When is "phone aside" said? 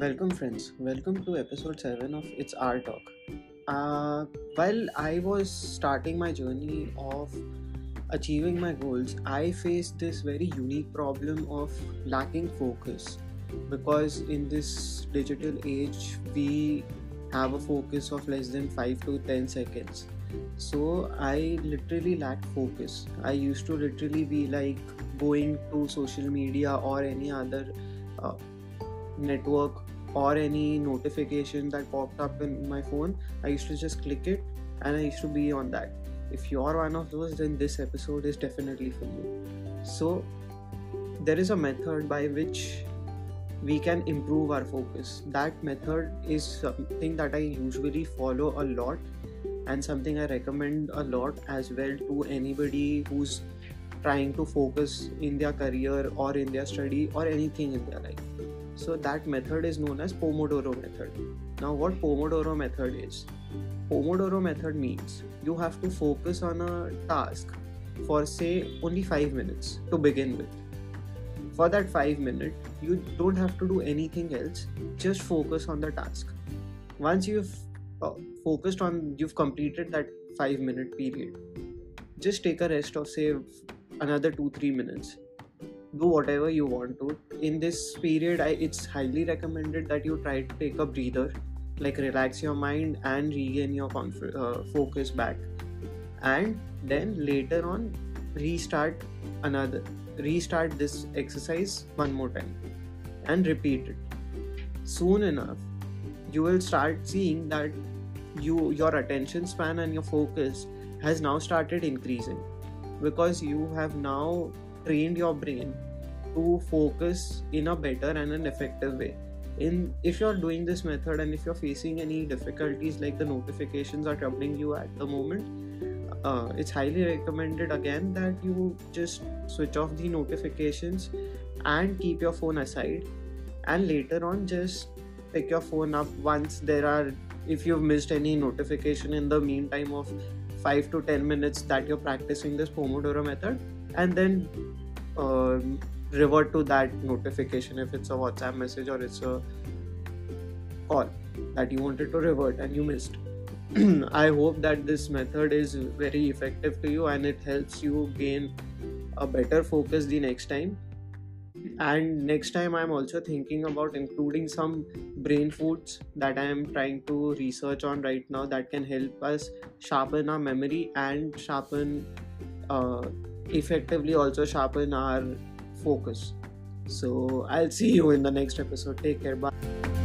132.32-133.06